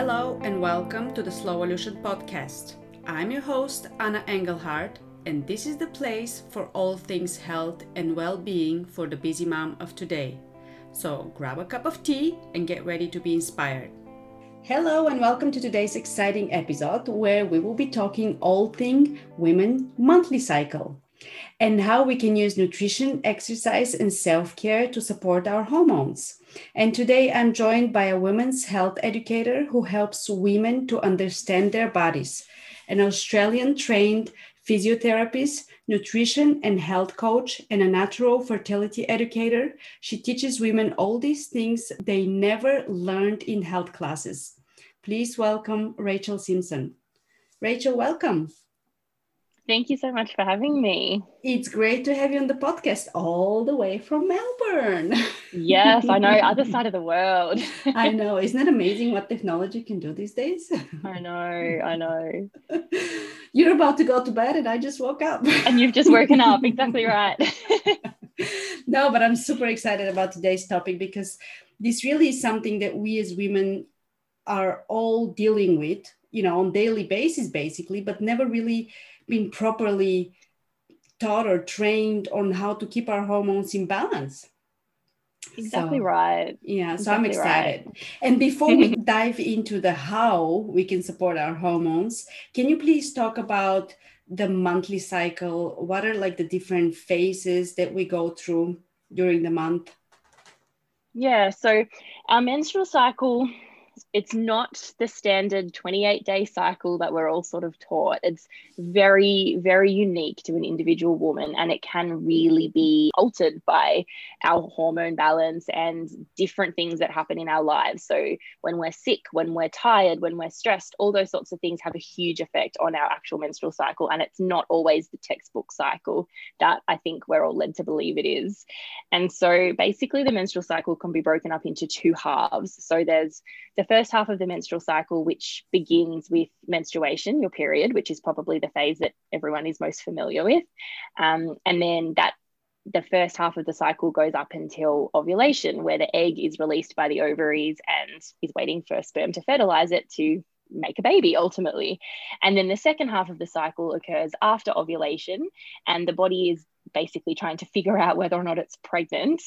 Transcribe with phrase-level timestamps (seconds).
[0.00, 2.76] Hello and welcome to the Slowolution podcast.
[3.06, 8.16] I'm your host, Anna Engelhardt, and this is the place for all things health and
[8.16, 10.40] well being for the busy mom of today.
[10.90, 13.90] So grab a cup of tea and get ready to be inspired.
[14.62, 19.92] Hello and welcome to today's exciting episode where we will be talking all thing women
[19.98, 20.98] monthly cycle
[21.58, 26.36] and how we can use nutrition, exercise, and self care to support our hormones.
[26.74, 31.90] And today I'm joined by a women's health educator who helps women to understand their
[31.90, 32.44] bodies,
[32.88, 34.32] an Australian trained
[34.68, 39.74] physiotherapist, nutrition and health coach, and a natural fertility educator.
[40.00, 44.54] She teaches women all these things they never learned in health classes.
[45.02, 46.94] Please welcome Rachel Simpson.
[47.60, 48.48] Rachel, welcome.
[49.70, 51.22] Thank you so much for having me.
[51.44, 55.14] It's great to have you on the podcast all the way from Melbourne.
[55.52, 57.60] Yes, I know, other side of the world.
[57.86, 58.38] I know.
[58.38, 60.72] Isn't it amazing what technology can do these days?
[61.04, 61.30] I know,
[61.84, 62.50] I know.
[63.52, 65.46] You're about to go to bed and I just woke up.
[65.46, 67.38] And you've just woken up, exactly right.
[68.88, 71.38] no, but I'm super excited about today's topic because
[71.78, 73.86] this really is something that we as women
[74.48, 78.92] are all dealing with, you know, on daily basis basically, but never really
[79.30, 80.34] been properly
[81.20, 84.48] taught or trained on how to keep our hormones in balance.
[85.56, 86.58] Exactly so, right.
[86.62, 87.86] Yeah, so I'm excited.
[87.86, 87.96] Right.
[88.22, 93.12] And before we dive into the how we can support our hormones, can you please
[93.12, 93.94] talk about
[94.28, 95.84] the monthly cycle?
[95.84, 98.78] What are like the different phases that we go through
[99.12, 99.90] during the month?
[101.14, 101.84] Yeah, so
[102.28, 103.48] our menstrual cycle
[104.12, 108.18] it's not the standard 28 day cycle that we're all sort of taught.
[108.22, 108.46] It's
[108.78, 114.04] very, very unique to an individual woman, and it can really be altered by
[114.42, 118.04] our hormone balance and different things that happen in our lives.
[118.04, 121.80] So, when we're sick, when we're tired, when we're stressed, all those sorts of things
[121.82, 124.10] have a huge effect on our actual menstrual cycle.
[124.10, 126.28] And it's not always the textbook cycle
[126.58, 128.64] that I think we're all led to believe it is.
[129.12, 132.76] And so, basically, the menstrual cycle can be broken up into two halves.
[132.84, 133.42] So, there's
[133.80, 138.20] the first half of the menstrual cycle, which begins with menstruation, your period, which is
[138.20, 140.64] probably the phase that everyone is most familiar with.
[141.18, 142.34] Um, and then that
[142.84, 146.94] the first half of the cycle goes up until ovulation, where the egg is released
[146.94, 151.34] by the ovaries and is waiting for sperm to fertilize it to make a baby
[151.34, 152.00] ultimately.
[152.42, 155.48] And then the second half of the cycle occurs after ovulation,
[155.86, 156.62] and the body is
[156.92, 159.40] basically trying to figure out whether or not it's pregnant.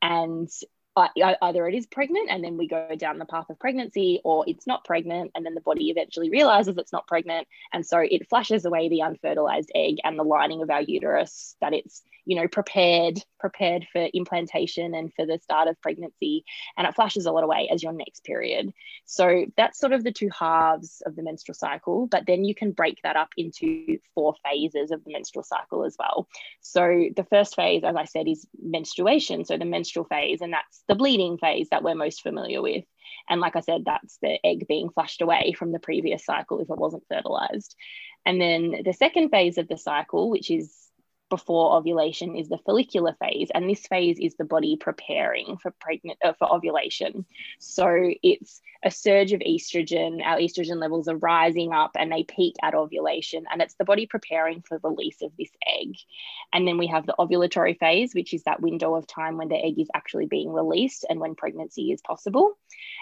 [0.00, 0.48] And
[0.96, 4.66] either it is pregnant and then we go down the path of pregnancy or it's
[4.66, 7.46] not pregnant and then the body eventually realizes it's not pregnant.
[7.72, 11.72] And so it flushes away the unfertilized egg and the lining of our uterus that
[11.72, 16.44] it's you know prepared prepared for implantation and for the start of pregnancy.
[16.76, 18.72] And it flashes a lot away as your next period.
[19.06, 22.72] So that's sort of the two halves of the menstrual cycle but then you can
[22.72, 26.28] break that up into four phases of the menstrual cycle as well.
[26.60, 29.44] So the first phase as i said is menstruation.
[29.44, 32.84] So the menstrual phase and that's the bleeding phase that we're most familiar with
[33.28, 36.70] and like I said, that's the egg being flushed away from the previous cycle if
[36.70, 37.76] it wasn't fertilized.
[38.24, 40.74] And then the second phase of the cycle, which is
[41.32, 46.18] before ovulation is the follicular phase and this phase is the body preparing for pregnant
[46.22, 47.24] uh, for ovulation.
[47.58, 50.22] So it's a surge of estrogen.
[50.22, 54.04] Our estrogen levels are rising up and they peak at ovulation and it's the body
[54.04, 55.96] preparing for release of this egg.
[56.52, 59.56] And then we have the ovulatory phase which is that window of time when the
[59.56, 62.58] egg is actually being released and when pregnancy is possible.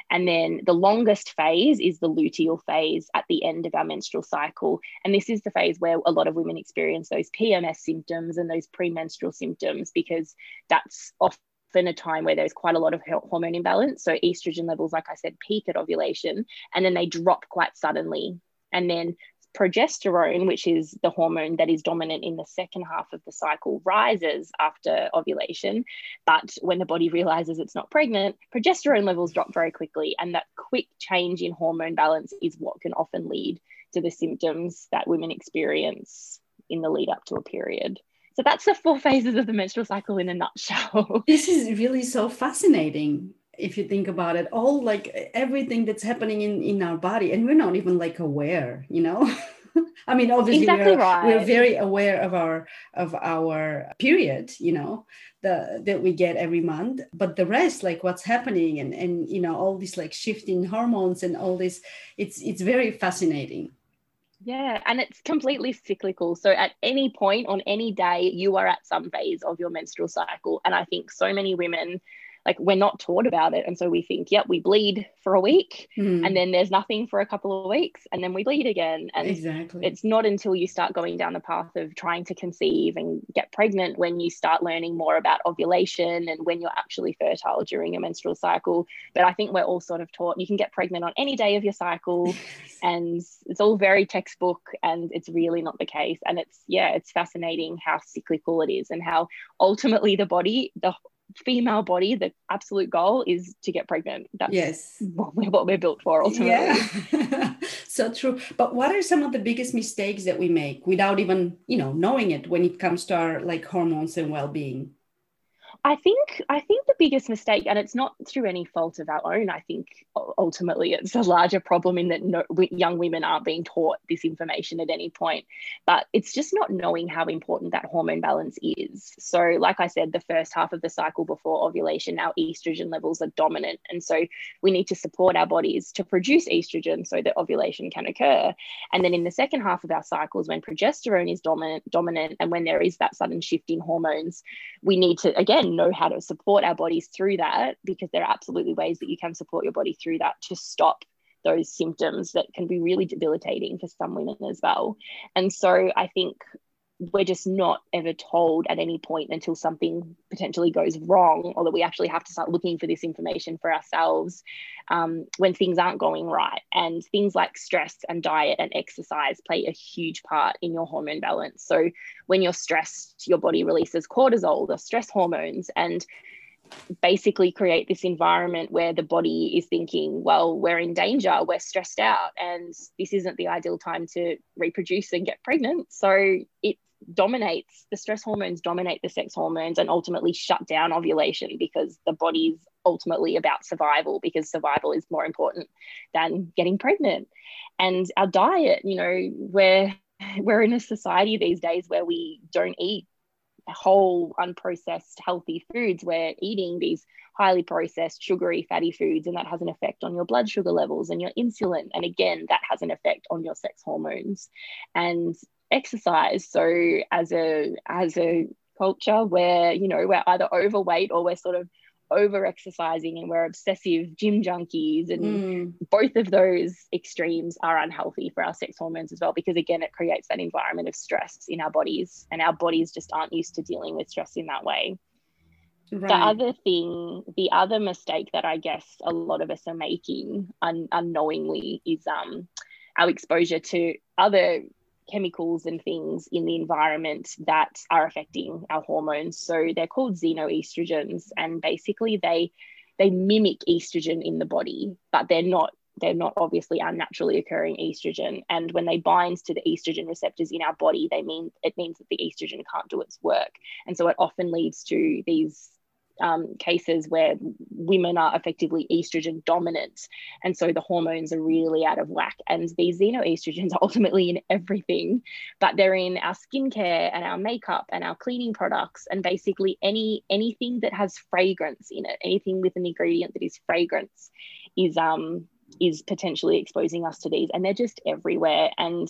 [0.09, 4.23] And then the longest phase is the luteal phase at the end of our menstrual
[4.23, 4.79] cycle.
[5.05, 8.39] And this is the phase where a lot of women experience those pms symptoms symptoms
[8.39, 10.35] and those premenstrual symptoms because
[10.69, 11.39] that's often
[11.87, 14.05] a time where there's quite a lot of hormone imbalance.
[14.05, 16.45] So estrogen levels, like I said, peak at ovulation
[16.75, 18.41] and then they drop quite suddenly.
[18.73, 19.17] And then
[19.57, 23.83] progesterone, which is the hormone that is dominant in the second half of the cycle,
[23.85, 25.85] rises after ovulation.
[26.25, 30.15] But when the body realizes it's not pregnant, progesterone levels drop very quickly.
[30.19, 33.61] And that quick change in hormone balance is what can often lead
[33.95, 36.41] to the symptoms that women experience
[36.71, 37.99] in the lead up to a period.
[38.35, 41.25] So that's the four phases of the menstrual cycle in a nutshell.
[41.27, 44.47] This is really so fascinating if you think about it.
[44.53, 48.87] All like everything that's happening in, in our body, and we're not even like aware,
[48.89, 49.31] you know?
[50.07, 51.25] I mean, obviously exactly we're, right.
[51.27, 55.07] we're very aware of our of our period, you know,
[55.43, 57.03] the that we get every month.
[57.13, 61.23] But the rest, like what's happening and and you know, all these like shifting hormones
[61.23, 61.81] and all this,
[62.17, 63.73] it's it's very fascinating.
[64.43, 66.35] Yeah, and it's completely cyclical.
[66.35, 70.09] So at any point on any day, you are at some phase of your menstrual
[70.09, 70.63] cycle.
[70.65, 72.01] And I think so many women,
[72.51, 73.65] like we're not taught about it.
[73.65, 76.27] And so we think yep we bleed for a week Mm.
[76.27, 79.09] and then there's nothing for a couple of weeks and then we bleed again.
[79.15, 79.87] And exactly.
[79.87, 83.53] it's not until you start going down the path of trying to conceive and get
[83.53, 88.03] pregnant when you start learning more about ovulation and when you're actually fertile during your
[88.03, 88.87] menstrual cycle.
[89.15, 91.57] But i think we're all sort of taught you can get pregnant on any day
[91.57, 92.35] of your cycle.
[92.83, 96.19] And it's all very textbook and it's really not the case.
[96.27, 99.29] And it's yeah it's fascinating how cyclical it is and how
[99.61, 100.93] ultimately the body the
[101.45, 104.97] female body the absolute goal is to get pregnant that's yes.
[105.15, 107.55] what we're, what we're built for ultimately Yeah,
[107.89, 108.41] so true.
[108.57, 111.93] But what are some of the biggest mistakes that we make without even, you know,
[111.93, 114.93] knowing it when it comes to our like hormones and well-being?
[115.83, 119.35] I think I think the biggest mistake, and it's not through any fault of our
[119.35, 119.49] own.
[119.49, 120.07] I think
[120.37, 124.81] ultimately it's a larger problem in that no, young women aren't being taught this information
[124.81, 125.47] at any point.
[125.87, 129.13] But it's just not knowing how important that hormone balance is.
[129.19, 133.23] So, like I said, the first half of the cycle before ovulation, our estrogen levels
[133.23, 134.27] are dominant, and so
[134.61, 138.53] we need to support our bodies to produce estrogen so that ovulation can occur.
[138.93, 142.51] And then in the second half of our cycles, when progesterone is dominant, dominant, and
[142.51, 144.43] when there is that sudden shift in hormones,
[144.83, 148.33] we need to again know how to support our bodies through that because there are
[148.33, 151.05] absolutely ways that you can support your body through that to stop
[151.45, 154.97] those symptoms that can be really debilitating for some women as well.
[155.35, 156.37] And so I think
[157.13, 161.73] we're just not ever told at any point until something potentially goes wrong or that
[161.73, 164.45] we actually have to start looking for this information for ourselves
[164.91, 166.61] um, when things aren't going right.
[166.73, 171.21] And things like stress and diet and exercise play a huge part in your hormone
[171.21, 171.65] balance.
[171.65, 171.91] So
[172.27, 176.05] when you're stressed, your body releases cortisol, the stress hormones, and
[177.01, 181.99] basically create this environment where the body is thinking, well, we're in danger, we're stressed
[181.99, 185.87] out, and this isn't the ideal time to reproduce and get pregnant.
[185.91, 186.77] So it
[187.13, 192.13] dominates the stress hormones dominate the sex hormones and ultimately shut down ovulation because the
[192.13, 195.69] body's ultimately about survival because survival is more important
[196.15, 197.29] than getting pregnant.
[197.79, 199.95] And our diet you know we're
[200.39, 203.07] we're in a society these days where we don't eat
[203.69, 206.05] whole unprocessed healthy foods.
[206.05, 207.05] We're eating these
[207.37, 211.11] highly processed sugary fatty foods and that has an effect on your blood sugar levels
[211.11, 211.89] and your insulin.
[211.95, 214.49] And again that has an effect on your sex hormones.
[214.95, 215.35] And
[215.71, 216.49] exercise.
[216.51, 216.63] So
[217.11, 218.47] as a as a
[218.79, 221.69] culture where you know we're either overweight or we're sort of
[222.11, 228.31] over exercising and we're obsessive gym junkies and Mm, both of those extremes are unhealthy
[228.35, 231.61] for our sex hormones as well because again it creates that environment of stress in
[231.61, 234.97] our bodies and our bodies just aren't used to dealing with stress in that way.
[235.93, 236.03] Right.
[236.09, 240.49] the other thing the other mistake that i guess a lot of us are making
[240.63, 242.49] un- unknowingly is um
[242.99, 244.63] our exposure to other
[245.11, 249.39] chemicals and things in the environment that are affecting our hormones.
[249.39, 252.53] So they're called xenoestrogens and basically they
[252.99, 255.71] they mimic estrogen in the body but they're not
[256.01, 258.43] they're not obviously our naturally occurring estrogen.
[258.49, 261.99] And when they bind to the estrogen receptors in our body they mean it means
[261.99, 263.53] that the estrogen can't do its work.
[263.87, 265.71] And so it often leads to these
[266.21, 267.35] um, cases where
[267.71, 270.09] women are effectively estrogen dominant.
[270.43, 272.37] And so the hormones are really out of whack.
[272.49, 275.23] And these xenoestrogens are ultimately in everything
[275.61, 280.25] but they're in our skincare and our makeup and our cleaning products and basically any
[280.31, 284.31] anything that has fragrance in it anything with an ingredient that is fragrance
[284.77, 285.47] is um
[285.81, 287.51] is potentially exposing us to these.
[287.53, 288.71] And they're just everywhere.
[288.79, 289.09] And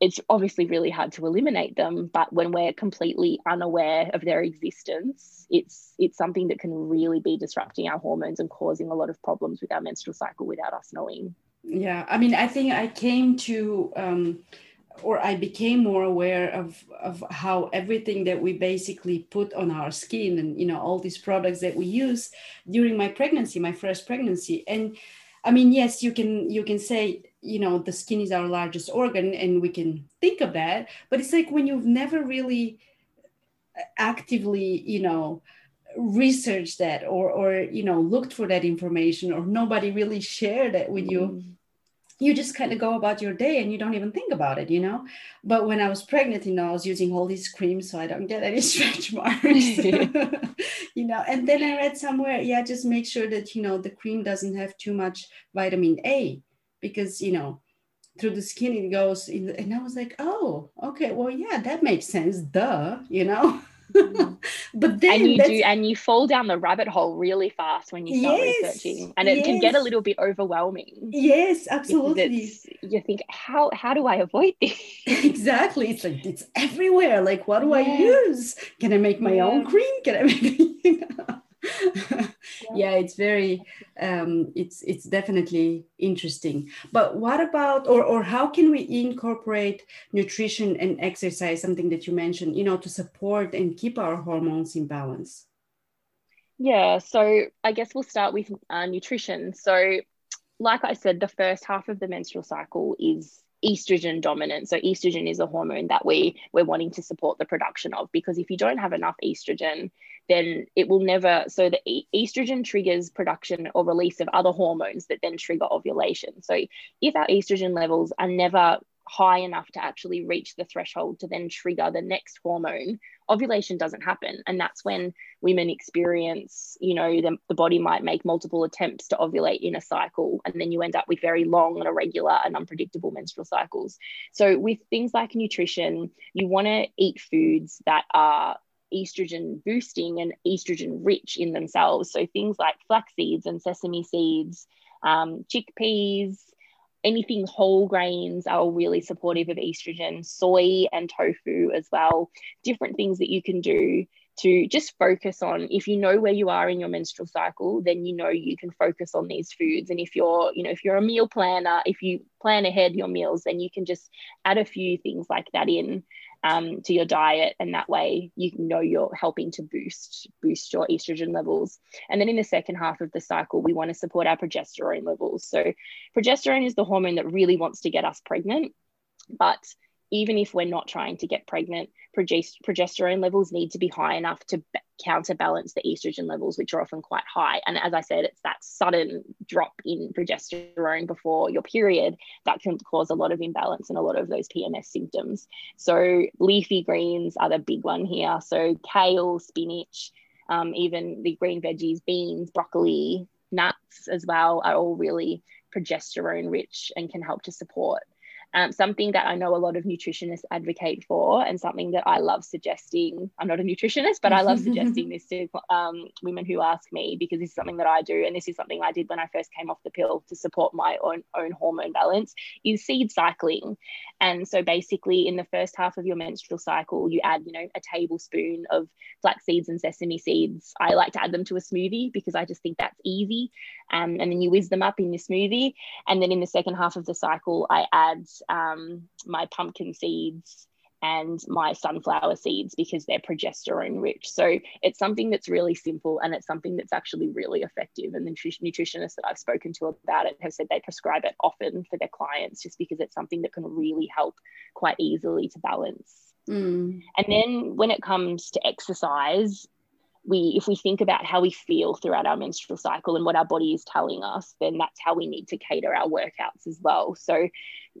[0.00, 5.46] it's obviously really hard to eliminate them but when we're completely unaware of their existence
[5.50, 9.20] it's it's something that can really be disrupting our hormones and causing a lot of
[9.22, 11.34] problems with our menstrual cycle without us knowing.
[11.62, 14.38] Yeah i mean i think i came to um
[15.02, 19.90] or i became more aware of of how everything that we basically put on our
[19.90, 22.30] skin and you know all these products that we use
[22.70, 24.64] during my pregnancy my first pregnancy.
[24.66, 24.96] And
[25.44, 28.90] i mean yes you can you can say you know the skin is our largest
[28.92, 32.78] organ and we can think of that but it's like when you've never really
[33.96, 35.42] actively you know
[35.96, 40.90] researched that or or you know looked for that information or nobody really shared it
[40.90, 41.54] with you Mm.
[42.20, 44.70] you just kind of go about your day and you don't even think about it,
[44.70, 45.06] you know.
[45.44, 48.08] But when I was pregnant, you know, I was using all these creams so I
[48.08, 49.44] don't get any stretch marks,
[50.98, 51.22] you know.
[51.28, 54.56] And then I read somewhere, yeah, just make sure that you know the cream doesn't
[54.56, 56.42] have too much vitamin A
[56.80, 57.60] because you know
[58.18, 59.28] through the skin it goes.
[59.28, 63.60] In, and I was like, oh, okay, well, yeah, that makes sense, duh, you know.
[63.94, 64.36] Mm.
[64.74, 68.06] but then and you do and you fall down the rabbit hole really fast when
[68.06, 72.52] you start Yes, researching and it can get a little bit overwhelming yes, absolutely.
[72.82, 77.60] you think how how do i avoid this exactly it's like it's everywhere like what
[77.60, 80.42] do i use can i make my own cream can i make
[80.84, 81.40] you know?
[82.74, 83.62] yeah it's very
[84.00, 86.70] um, it's it's definitely interesting.
[86.92, 92.12] But what about or or how can we incorporate nutrition and exercise something that you
[92.12, 95.46] mentioned you know to support and keep our hormones in balance?
[96.58, 99.52] Yeah so i guess we'll start with uh, nutrition.
[99.54, 100.00] So
[100.60, 104.68] like i said the first half of the menstrual cycle is estrogen dominant.
[104.68, 108.38] So estrogen is a hormone that we we're wanting to support the production of because
[108.38, 109.90] if you don't have enough estrogen,
[110.28, 111.44] then it will never.
[111.48, 116.42] So the estrogen triggers production or release of other hormones that then trigger ovulation.
[116.42, 116.54] So
[117.00, 121.48] if our estrogen levels are never high enough to actually reach the threshold to then
[121.48, 122.98] trigger the next hormone,
[123.28, 124.42] ovulation doesn't happen.
[124.46, 129.16] And that's when women experience, you know, the, the body might make multiple attempts to
[129.16, 130.40] ovulate in a cycle.
[130.44, 133.98] And then you end up with very long and irregular and unpredictable menstrual cycles.
[134.32, 138.58] So, with things like nutrition, you want to eat foods that are
[138.92, 142.12] estrogen boosting and estrogen rich in themselves.
[142.12, 144.66] So, things like flax seeds and sesame seeds,
[145.02, 146.38] um, chickpeas,
[147.04, 152.30] anything whole grains are really supportive of estrogen, soy and tofu as well.
[152.64, 154.06] Different things that you can do
[154.38, 158.06] to just focus on if you know where you are in your menstrual cycle then
[158.06, 160.96] you know you can focus on these foods and if you're you know if you're
[160.96, 164.08] a meal planner if you plan ahead your meals then you can just
[164.44, 166.04] add a few things like that in
[166.44, 170.86] um, to your diet and that way you know you're helping to boost boost your
[170.88, 171.78] estrogen levels.
[172.08, 175.04] And then in the second half of the cycle we want to support our progesterone
[175.04, 175.44] levels.
[175.48, 175.72] So
[176.16, 178.72] progesterone is the hormone that really wants to get us pregnant.
[179.28, 179.62] But
[180.10, 184.44] even if we're not trying to get pregnant, progesterone levels need to be high enough
[184.46, 184.62] to
[185.04, 187.60] counterbalance the estrogen levels, which are often quite high.
[187.66, 192.78] And as I said, it's that sudden drop in progesterone before your period that can
[192.78, 195.46] cause a lot of imbalance and a lot of those PMS symptoms.
[195.76, 198.38] So, leafy greens are the big one here.
[198.44, 200.12] So, kale, spinach,
[200.48, 205.42] um, even the green veggies, beans, broccoli, nuts as well are all really
[205.74, 208.02] progesterone rich and can help to support
[208.54, 212.18] um, something that I know a lot of nutritionists advocate for, and something that I
[212.18, 213.30] love suggesting.
[213.38, 217.16] I'm not a nutritionist, but I love suggesting this to um, women who ask me
[217.18, 219.26] because this is something that I do, and this is something I did when I
[219.32, 222.34] first came off the pill to support my own own hormone balance.
[222.64, 223.76] Is seed cycling,
[224.20, 227.68] and so basically in the first half of your menstrual cycle, you add you know
[227.74, 228.88] a tablespoon of
[229.20, 230.72] flax seeds and sesame seeds.
[230.80, 233.50] I like to add them to a smoothie because I just think that's easy,
[233.92, 235.74] um, and then you whiz them up in your smoothie,
[236.06, 240.68] and then in the second half of the cycle, I add um, my pumpkin seeds
[241.00, 244.30] and my sunflower seeds because they're progesterone rich.
[244.30, 248.14] So it's something that's really simple and it's something that's actually really effective.
[248.14, 251.84] And the nutritionists that I've spoken to about it have said they prescribe it often
[251.88, 254.36] for their clients just because it's something that can really help
[254.74, 256.12] quite easily to balance.
[256.48, 257.02] Mm.
[257.16, 259.68] And then when it comes to exercise,
[260.28, 263.44] we if we think about how we feel throughout our menstrual cycle and what our
[263.44, 267.14] body is telling us then that's how we need to cater our workouts as well
[267.14, 267.48] so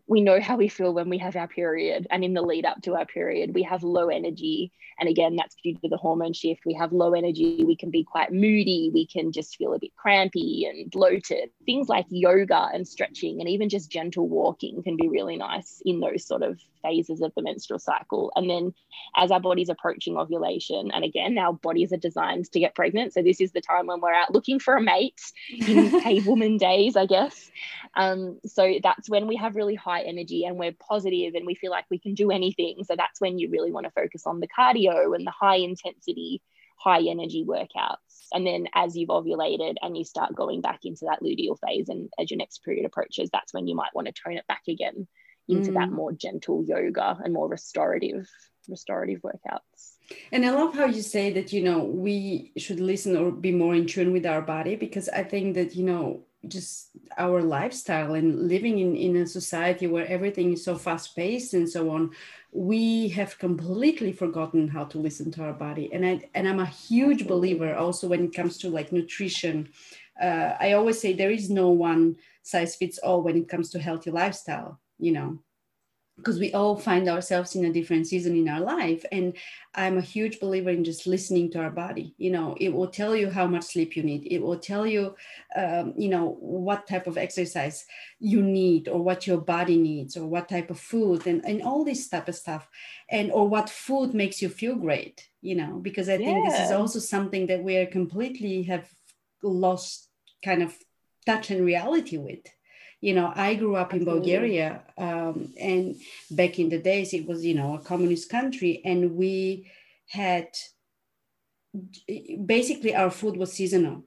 [0.06, 2.80] we know how we feel when we have our period and in the lead up
[2.82, 4.72] to our period we have low energy.
[5.00, 6.62] And again that's due to the hormone shift.
[6.66, 7.62] We have low energy.
[7.64, 8.90] We can be quite moody.
[8.92, 11.50] We can just feel a bit crampy and bloated.
[11.66, 16.00] Things like yoga and stretching and even just gentle walking can be really nice in
[16.00, 18.32] those sort of phases of the menstrual cycle.
[18.36, 18.74] And then
[19.16, 23.14] as our body's approaching ovulation and again our bodies are designed to get pregnant.
[23.14, 26.56] So this is the time when we're out looking for a mate in cave woman
[26.56, 27.50] days i guess.
[27.94, 31.70] Um, so that's when we have really high energy and we're positive and we feel
[31.70, 32.84] like we can do anything.
[32.84, 36.42] So that's when you really want to focus on the cardio and the high intensity,
[36.76, 37.96] high energy workouts.
[38.32, 42.10] And then as you've ovulated and you start going back into that luteal phase and
[42.20, 45.08] as your next period approaches, that's when you might want to tone it back again
[45.48, 45.74] into mm.
[45.74, 48.28] that more gentle yoga and more restorative
[48.68, 49.94] restorative workouts.
[50.30, 53.74] And I love how you say that, you know, we should listen or be more
[53.74, 56.87] in tune with our body because I think that, you know, just
[57.18, 61.68] our lifestyle and living in, in a society where everything is so fast paced and
[61.68, 62.10] so on
[62.52, 65.90] we have completely forgotten how to listen to our body.
[65.92, 69.68] And i and i'm a huge believer also when it comes to like nutrition.
[70.20, 73.78] Uh, i always say there is no one size fits all when it comes to
[73.78, 75.38] healthy lifestyle you know
[76.18, 79.36] because we all find ourselves in a different season in our life and
[79.76, 82.14] i'm a huge believer in just listening to our body.
[82.18, 84.26] You know it will tell you how much sleep you need.
[84.30, 85.14] It will tell you
[85.56, 87.86] um, you know what type of exercise
[88.18, 91.84] you need or what your body needs or what type of food and, and all
[91.84, 92.68] this type of stuff
[93.10, 96.72] and or what food makes you feel great you know because i think this is
[96.72, 98.88] also something that we are completely have
[99.42, 100.08] lost
[100.44, 100.76] kind of
[101.26, 102.44] touch and reality with
[103.00, 105.96] you know i grew up in bulgaria um, and
[106.30, 109.70] back in the days it was you know a communist country and we
[110.08, 110.48] had
[112.44, 114.04] basically our food was seasonal.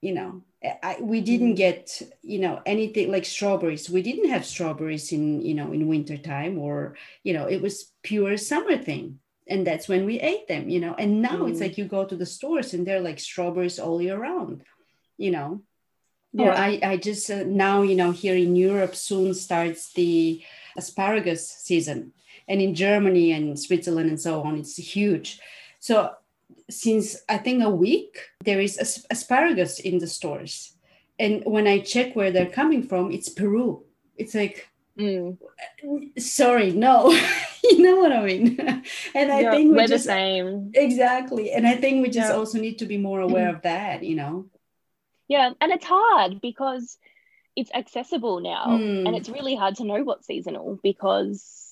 [0.00, 0.42] You know
[0.82, 1.56] I, we didn't mm.
[1.56, 3.90] get you know anything like strawberries.
[3.90, 7.92] We didn't have strawberries in you know in winter time or you know it was
[8.02, 10.94] pure summer thing and that's when we ate them you know.
[10.94, 11.50] And now mm.
[11.50, 14.62] it's like you go to the stores and they're like strawberries all year round
[15.16, 15.62] you know
[16.32, 16.46] yeah.
[16.46, 20.42] or i i just uh, now you know here in europe soon starts the
[20.76, 22.12] asparagus season
[22.48, 25.40] and in germany and switzerland and so on it's huge
[25.80, 26.12] so
[26.70, 30.74] since I think a week, there is asparagus in the stores.
[31.18, 33.84] And when I check where they're coming from, it's Peru.
[34.16, 34.68] It's like,
[34.98, 35.36] mm.
[36.18, 37.10] sorry, no,
[37.64, 38.58] you know what I mean.
[39.14, 40.70] and I think we're just, the same.
[40.74, 41.52] Exactly.
[41.52, 44.46] And I think we just also need to be more aware of that, you know.
[45.28, 46.98] Yeah, and it's hard because
[47.54, 49.06] it's accessible now, mm.
[49.06, 51.68] and it's really hard to know what's seasonal because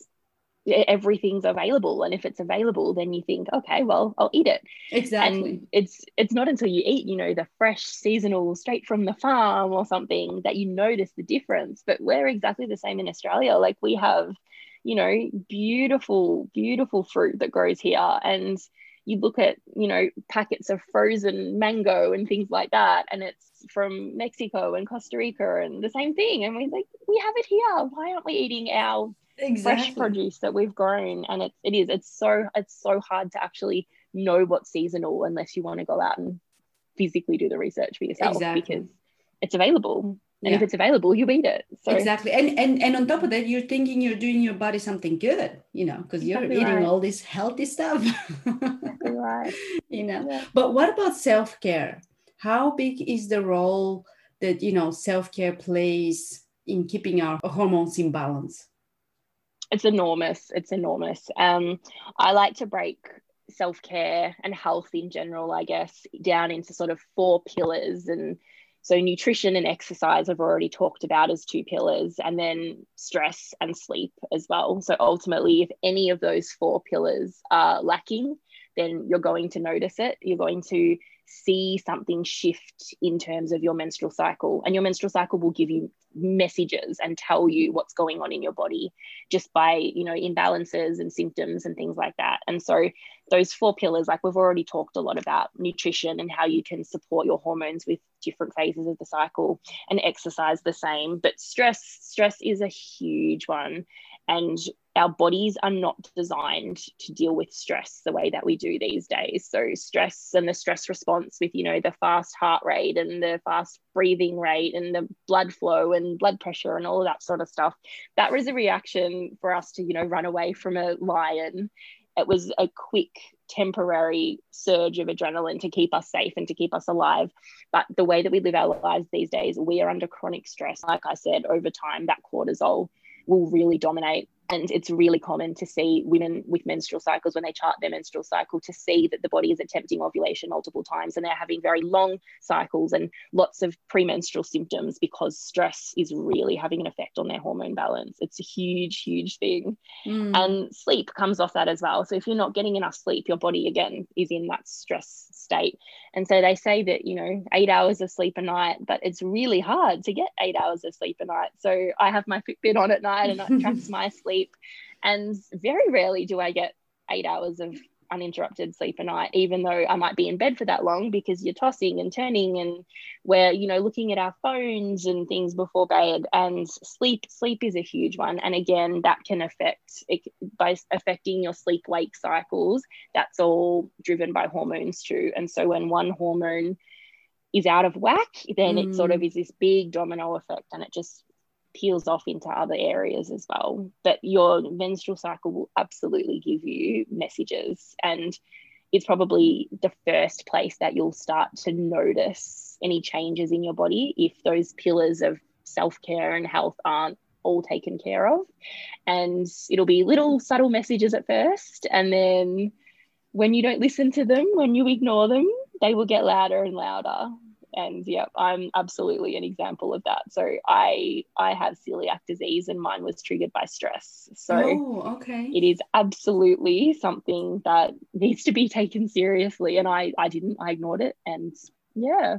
[0.66, 4.62] everything's available and if it's available then you think okay well i'll eat it.
[4.90, 5.50] Exactly.
[5.50, 9.14] and it's it's not until you eat you know the fresh seasonal straight from the
[9.14, 13.54] farm or something that you notice the difference but we're exactly the same in australia.
[13.54, 14.34] Like we have
[14.82, 18.58] you know beautiful beautiful fruit that grows here and
[19.06, 23.46] you look at you know packets of frozen mango and things like that and it's
[23.70, 27.46] from mexico and costa rica and the same thing and we're like we have it
[27.46, 29.84] here why aren't we eating our exactly.
[29.84, 33.42] fresh produce that we've grown and it, it is it's so it's so hard to
[33.42, 36.40] actually know what's seasonal unless you want to go out and
[36.98, 38.60] physically do the research for yourself exactly.
[38.60, 38.88] because
[39.40, 40.56] it's available and yeah.
[40.56, 43.46] if it's available you eat it so exactly and and and on top of that
[43.46, 46.84] you're thinking you're doing your body something good you know because you're exactly eating right.
[46.84, 48.04] all this healthy stuff
[48.46, 49.54] exactly right
[49.88, 50.44] you know yeah.
[50.54, 52.00] but what about self-care
[52.38, 54.04] how big is the role
[54.40, 58.66] that you know self-care plays in keeping our hormones in balance
[59.70, 60.50] it's enormous.
[60.54, 61.28] It's enormous.
[61.36, 61.80] Um,
[62.18, 62.98] I like to break
[63.50, 68.06] self care and health in general, I guess, down into sort of four pillars.
[68.08, 68.38] And
[68.86, 73.76] so, nutrition and exercise, I've already talked about as two pillars, and then stress and
[73.76, 74.80] sleep as well.
[74.80, 78.36] So, ultimately, if any of those four pillars are lacking,
[78.76, 80.18] then you're going to notice it.
[80.22, 85.10] You're going to see something shift in terms of your menstrual cycle and your menstrual
[85.10, 88.92] cycle will give you messages and tell you what's going on in your body
[89.30, 92.88] just by you know imbalances and symptoms and things like that and so
[93.30, 96.84] those four pillars like we've already talked a lot about nutrition and how you can
[96.84, 101.18] support your hormones with different phases of the cycle and exercise the same.
[101.18, 103.86] But stress stress is a huge one.
[104.28, 104.58] And
[104.96, 109.06] our bodies are not designed to deal with stress the way that we do these
[109.06, 109.46] days.
[109.48, 113.40] So stress and the stress response with you know the fast heart rate and the
[113.44, 117.40] fast breathing rate and the blood flow and blood pressure and all of that sort
[117.40, 117.74] of stuff
[118.16, 121.70] that was a reaction for us to you know run away from a lion.
[122.16, 123.12] It was a quick
[123.48, 127.30] temporary surge of adrenaline to keep us safe and to keep us alive.
[127.72, 130.82] But the way that we live our lives these days we are under chronic stress.
[130.86, 132.88] Like i said over time that cortisol
[133.26, 137.52] will really dominate and it's really common to see women with menstrual cycles when they
[137.52, 141.24] chart their menstrual cycle to see that the body is attempting ovulation multiple times and
[141.24, 146.80] they're having very long cycles and lots of premenstrual symptoms because stress is really having
[146.80, 148.18] an effect on their hormone balance.
[148.20, 149.76] It's a huge, huge thing.
[150.06, 150.36] Mm.
[150.36, 152.04] And sleep comes off that as well.
[152.04, 155.78] So if you're not getting enough sleep, your body again is in that stress state.
[156.14, 159.22] And so they say that, you know, eight hours of sleep a night, but it's
[159.22, 161.50] really hard to get eight hours of sleep a night.
[161.58, 164.35] So I have my Fitbit on at night and it tracks my sleep.
[165.02, 166.74] And very rarely do I get
[167.10, 167.76] eight hours of
[168.10, 171.44] uninterrupted sleep a night, even though I might be in bed for that long because
[171.44, 172.84] you're tossing and turning and
[173.24, 176.26] we're, you know, looking at our phones and things before bed.
[176.32, 178.38] And sleep, sleep is a huge one.
[178.38, 180.22] And again, that can affect it
[180.56, 182.82] by affecting your sleep wake cycles.
[183.14, 185.32] That's all driven by hormones too.
[185.34, 186.76] And so when one hormone
[187.52, 188.90] is out of whack, then mm.
[188.90, 189.26] it sort of mm.
[189.26, 191.22] is this big domino effect and it just
[191.78, 193.90] peels off into other areas as well.
[194.02, 197.94] But your menstrual cycle will absolutely give you messages.
[198.02, 198.36] And
[198.92, 204.14] it's probably the first place that you'll start to notice any changes in your body
[204.16, 208.40] if those pillars of self care and health aren't all taken care of.
[209.06, 211.86] And it'll be little subtle messages at first.
[211.90, 212.72] And then
[213.32, 215.46] when you don't listen to them, when you ignore them,
[215.80, 217.28] they will get louder and louder
[217.76, 220.22] and yeah i'm absolutely an example of that.
[220.30, 224.28] So i i have celiac disease and mine was triggered by stress.
[224.34, 225.44] So oh, okay.
[225.54, 229.78] it is absolutely something that needs to be taken seriously.
[229.78, 231.16] And i i didn't i ignored it.
[231.24, 231.54] And
[231.94, 232.38] yeah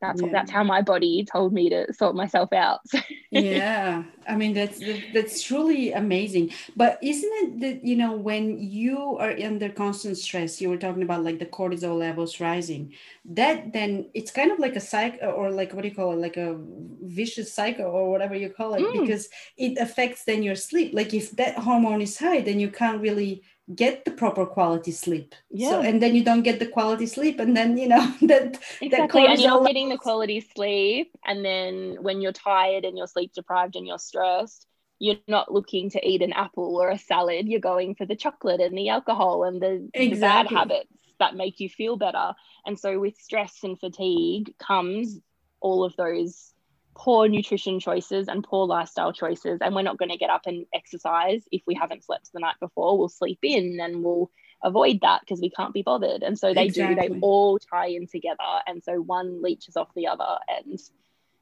[0.00, 0.28] that's yeah.
[0.32, 2.80] that's how my body told me to sort myself out
[3.34, 4.02] yeah.
[4.26, 4.80] I mean that's
[5.12, 6.52] that's truly amazing.
[6.76, 11.02] But isn't it that you know when you are under constant stress you were talking
[11.02, 12.92] about like the cortisol levels rising
[13.26, 16.16] that then it's kind of like a cycle or like what do you call it?
[16.16, 16.56] Like a
[17.02, 19.00] vicious cycle or whatever you call it mm.
[19.00, 20.94] because it affects then your sleep.
[20.94, 23.42] Like if that hormone is high then you can't really
[23.74, 25.34] get the proper quality sleep.
[25.50, 25.70] Yeah.
[25.70, 29.22] So and then you don't get the quality sleep, and then you know that exactly,
[29.22, 33.06] that and you're not getting the quality sleep, and then when you're tired and you're
[33.06, 34.66] sleep deprived and you're stressed,
[34.98, 37.46] you're not looking to eat an apple or a salad.
[37.48, 40.14] You're going for the chocolate and the alcohol and the, exactly.
[40.14, 42.34] the bad habits that make you feel better.
[42.66, 45.20] And so with stress and fatigue comes
[45.60, 46.53] all of those
[46.94, 50.66] poor nutrition choices and poor lifestyle choices and we're not going to get up and
[50.72, 52.96] exercise if we haven't slept the night before.
[52.98, 54.30] We'll sleep in and we'll
[54.62, 56.22] avoid that because we can't be bothered.
[56.22, 57.08] And so they exactly.
[57.08, 60.78] do they all tie in together and so one leeches off the other and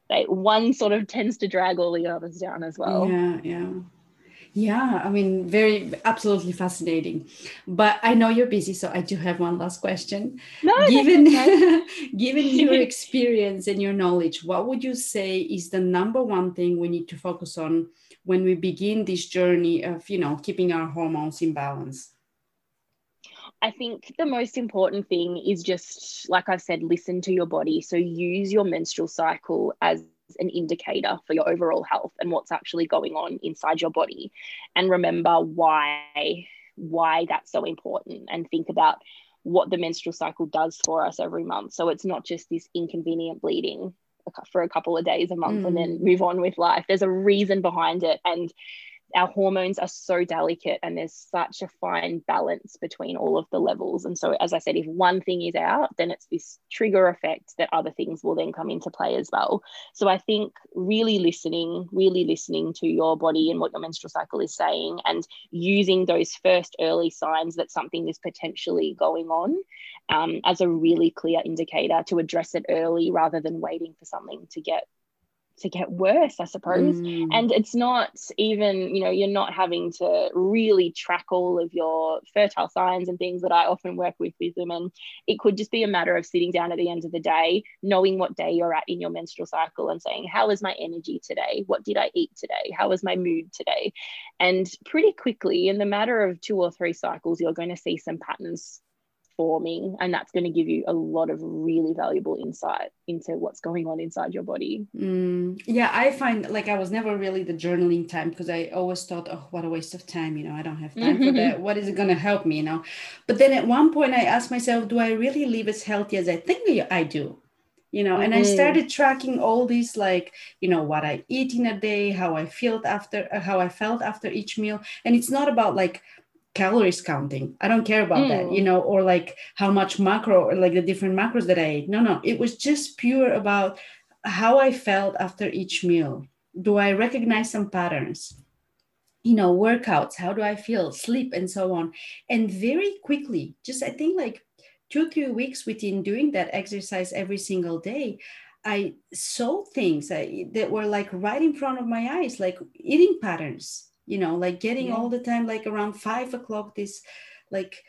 [0.08, 3.08] they one sort of tends to drag all the others down as well.
[3.08, 3.72] Yeah yeah
[4.54, 7.28] yeah, I mean, very absolutely fascinating.
[7.66, 10.40] But I know you're busy, so I do have one last question.
[10.62, 11.24] No, given
[12.16, 16.78] given your experience and your knowledge, what would you say is the number one thing
[16.78, 17.88] we need to focus on
[18.24, 22.10] when we begin this journey of, you know, keeping our hormones in balance?
[23.62, 27.80] I think the most important thing is just, like I've said, listen to your body.
[27.80, 30.02] So use your menstrual cycle as
[30.38, 34.32] an indicator for your overall health and what's actually going on inside your body.
[34.76, 38.96] And remember why why that's so important and think about
[39.42, 41.74] what the menstrual cycle does for us every month.
[41.74, 43.92] So it's not just this inconvenient bleeding
[44.50, 45.66] for a couple of days a month mm.
[45.66, 46.84] and then move on with life.
[46.86, 48.20] There's a reason behind it.
[48.24, 48.52] And
[49.14, 53.58] our hormones are so delicate and there's such a fine balance between all of the
[53.58, 54.04] levels.
[54.04, 57.54] And so, as I said, if one thing is out, then it's this trigger effect
[57.58, 59.62] that other things will then come into play as well.
[59.94, 64.40] So, I think really listening, really listening to your body and what your menstrual cycle
[64.40, 69.56] is saying, and using those first early signs that something is potentially going on
[70.08, 74.46] um, as a really clear indicator to address it early rather than waiting for something
[74.52, 74.84] to get
[75.58, 76.96] to get worse, I suppose.
[76.96, 77.28] Mm.
[77.32, 82.20] And it's not even, you know, you're not having to really track all of your
[82.32, 84.90] fertile signs and things that I often work with with women.
[85.26, 87.64] It could just be a matter of sitting down at the end of the day,
[87.82, 91.20] knowing what day you're at in your menstrual cycle and saying, How is my energy
[91.22, 91.64] today?
[91.66, 92.72] What did I eat today?
[92.76, 93.92] How was my mood today?
[94.40, 97.96] And pretty quickly, in the matter of two or three cycles, you're going to see
[97.96, 98.80] some patterns
[99.36, 103.60] forming and that's going to give you a lot of really valuable insight into what's
[103.60, 104.86] going on inside your body.
[104.96, 109.04] Mm, yeah i find like i was never really the journaling time because i always
[109.04, 111.60] thought oh what a waste of time you know i don't have time for that.
[111.66, 112.82] What is it going to help me you know?
[113.26, 116.28] But then at one point i asked myself do i really live as healthy as
[116.28, 117.38] i think i do?
[117.90, 118.42] You know and mm-hmm.
[118.42, 122.34] i started tracking all these like you know what i eat in a day how
[122.36, 124.80] i felt after how i felt after each meal.
[125.04, 126.02] And it's not about like
[126.54, 127.56] calories counting.
[127.60, 128.28] I don't care about mm.
[128.28, 131.64] that, you know, or like how much macro or like the different macros that I
[131.64, 131.88] ate.
[131.88, 133.78] No, no, it was just pure about
[134.24, 136.26] how I felt after each meal.
[136.60, 138.34] Do I recognize some patterns?
[139.22, 141.92] You know, workouts, how do I feel, sleep, and so on.
[142.28, 144.44] And very quickly, just I think like
[144.90, 148.18] two, three weeks within doing that exercise every single day,
[148.64, 153.91] I saw things that were like right in front of my eyes, like eating patterns
[154.06, 154.94] you know like getting yeah.
[154.94, 157.02] all the time like around five o'clock this
[157.50, 157.84] like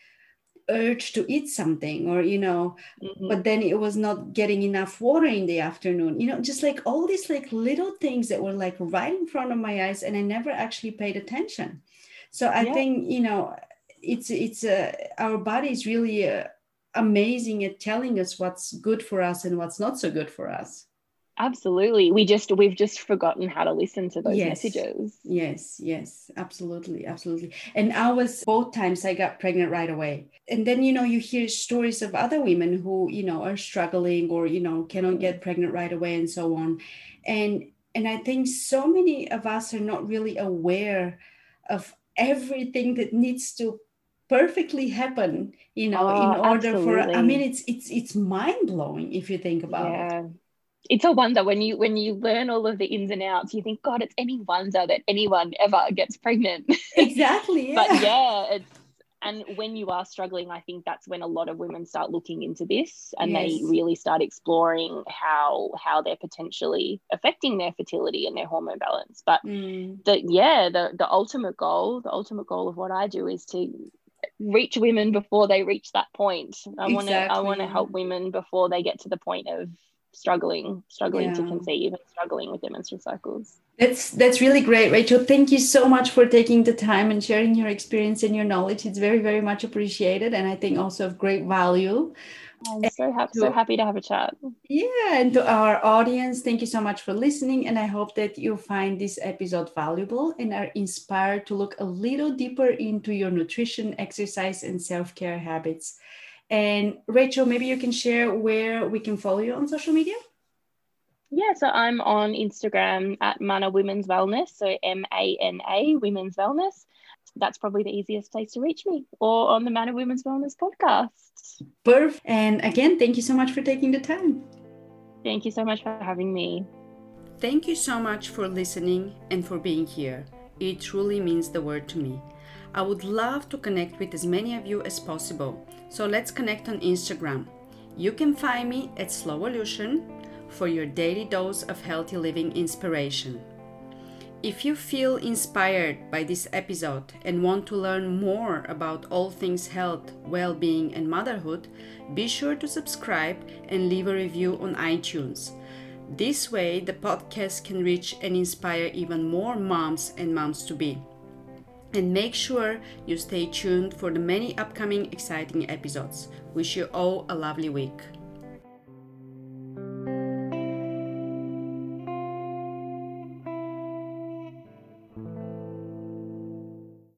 [0.69, 3.27] urge to eat something or you know mm-hmm.
[3.27, 6.81] but then it was not getting enough water in the afternoon you know just like
[6.85, 10.15] all these like little things that were like right in front of my eyes and
[10.15, 11.81] i never actually paid attention
[12.31, 12.73] so i yeah.
[12.73, 13.53] think you know
[14.01, 16.45] it's it's uh, our body is really uh,
[16.95, 20.85] amazing at telling us what's good for us and what's not so good for us
[21.37, 22.11] Absolutely.
[22.11, 24.49] We just we've just forgotten how to listen to those yes.
[24.49, 25.17] messages.
[25.23, 27.53] Yes, yes, absolutely, absolutely.
[27.73, 30.27] And I was both times I got pregnant right away.
[30.47, 34.29] And then you know you hear stories of other women who, you know, are struggling
[34.29, 36.79] or, you know, cannot get pregnant right away and so on.
[37.25, 41.19] And and I think so many of us are not really aware
[41.67, 43.79] of everything that needs to
[44.29, 47.13] perfectly happen you know oh, in order absolutely.
[47.13, 50.19] for i mean it's it's it's mind-blowing if you think about yeah.
[50.21, 50.25] it
[50.89, 53.61] it's a wonder when you when you learn all of the ins and outs you
[53.61, 56.65] think god it's any wonder that anyone ever gets pregnant
[56.97, 57.75] exactly yeah.
[57.75, 58.79] but yeah it's
[59.25, 62.43] and when you are struggling i think that's when a lot of women start looking
[62.43, 63.41] into this and yes.
[63.41, 69.23] they really start exploring how how they're potentially affecting their fertility and their hormone balance
[69.25, 70.03] but mm.
[70.05, 73.71] the yeah the the ultimate goal the ultimate goal of what i do is to
[74.39, 78.31] reach women before they reach that point i want to i want to help women
[78.31, 79.69] before they get to the point of
[80.13, 81.35] struggling, struggling yeah.
[81.35, 83.57] to conceive and struggling with their menstrual cycles.
[83.79, 85.23] That's that's really great, Rachel.
[85.23, 88.85] Thank you so much for taking the time and sharing your experience and your knowledge.
[88.85, 92.13] It's very, very much appreciated, and I think also of great value.
[92.67, 94.35] I'm so happy, so happy to have a chat.
[94.69, 97.67] Yeah, and to our audience, thank you so much for listening.
[97.67, 101.83] And I hope that you find this episode valuable and are inspired to look a
[101.83, 105.99] little deeper into your nutrition, exercise, and self care habits.
[106.49, 110.15] And Rachel, maybe you can share where we can follow you on social media.
[111.31, 116.35] Yeah, so I'm on Instagram at Mana Women's Wellness, so M A N A Women's
[116.35, 116.85] Wellness.
[117.35, 121.63] That's probably the easiest place to reach me, or on the Mana Women's Wellness podcast.
[121.83, 122.21] Perfect.
[122.25, 124.43] And again, thank you so much for taking the time.
[125.23, 126.67] Thank you so much for having me.
[127.39, 130.25] Thank you so much for listening and for being here.
[130.59, 132.21] It truly means the world to me.
[132.75, 135.65] I would love to connect with as many of you as possible.
[135.89, 137.45] So let's connect on Instagram.
[137.95, 140.03] You can find me at Slowolution
[140.49, 143.39] for your daily dose of healthy living inspiration.
[144.41, 149.67] If you feel inspired by this episode and want to learn more about all things
[149.67, 151.67] health, well being, and motherhood,
[152.13, 153.37] be sure to subscribe
[153.69, 155.51] and leave a review on iTunes.
[156.09, 160.97] This way, the podcast can reach and inspire even more moms and moms to be.
[161.93, 166.29] And make sure you stay tuned for the many upcoming exciting episodes.
[166.55, 168.01] Wish you all a lovely week.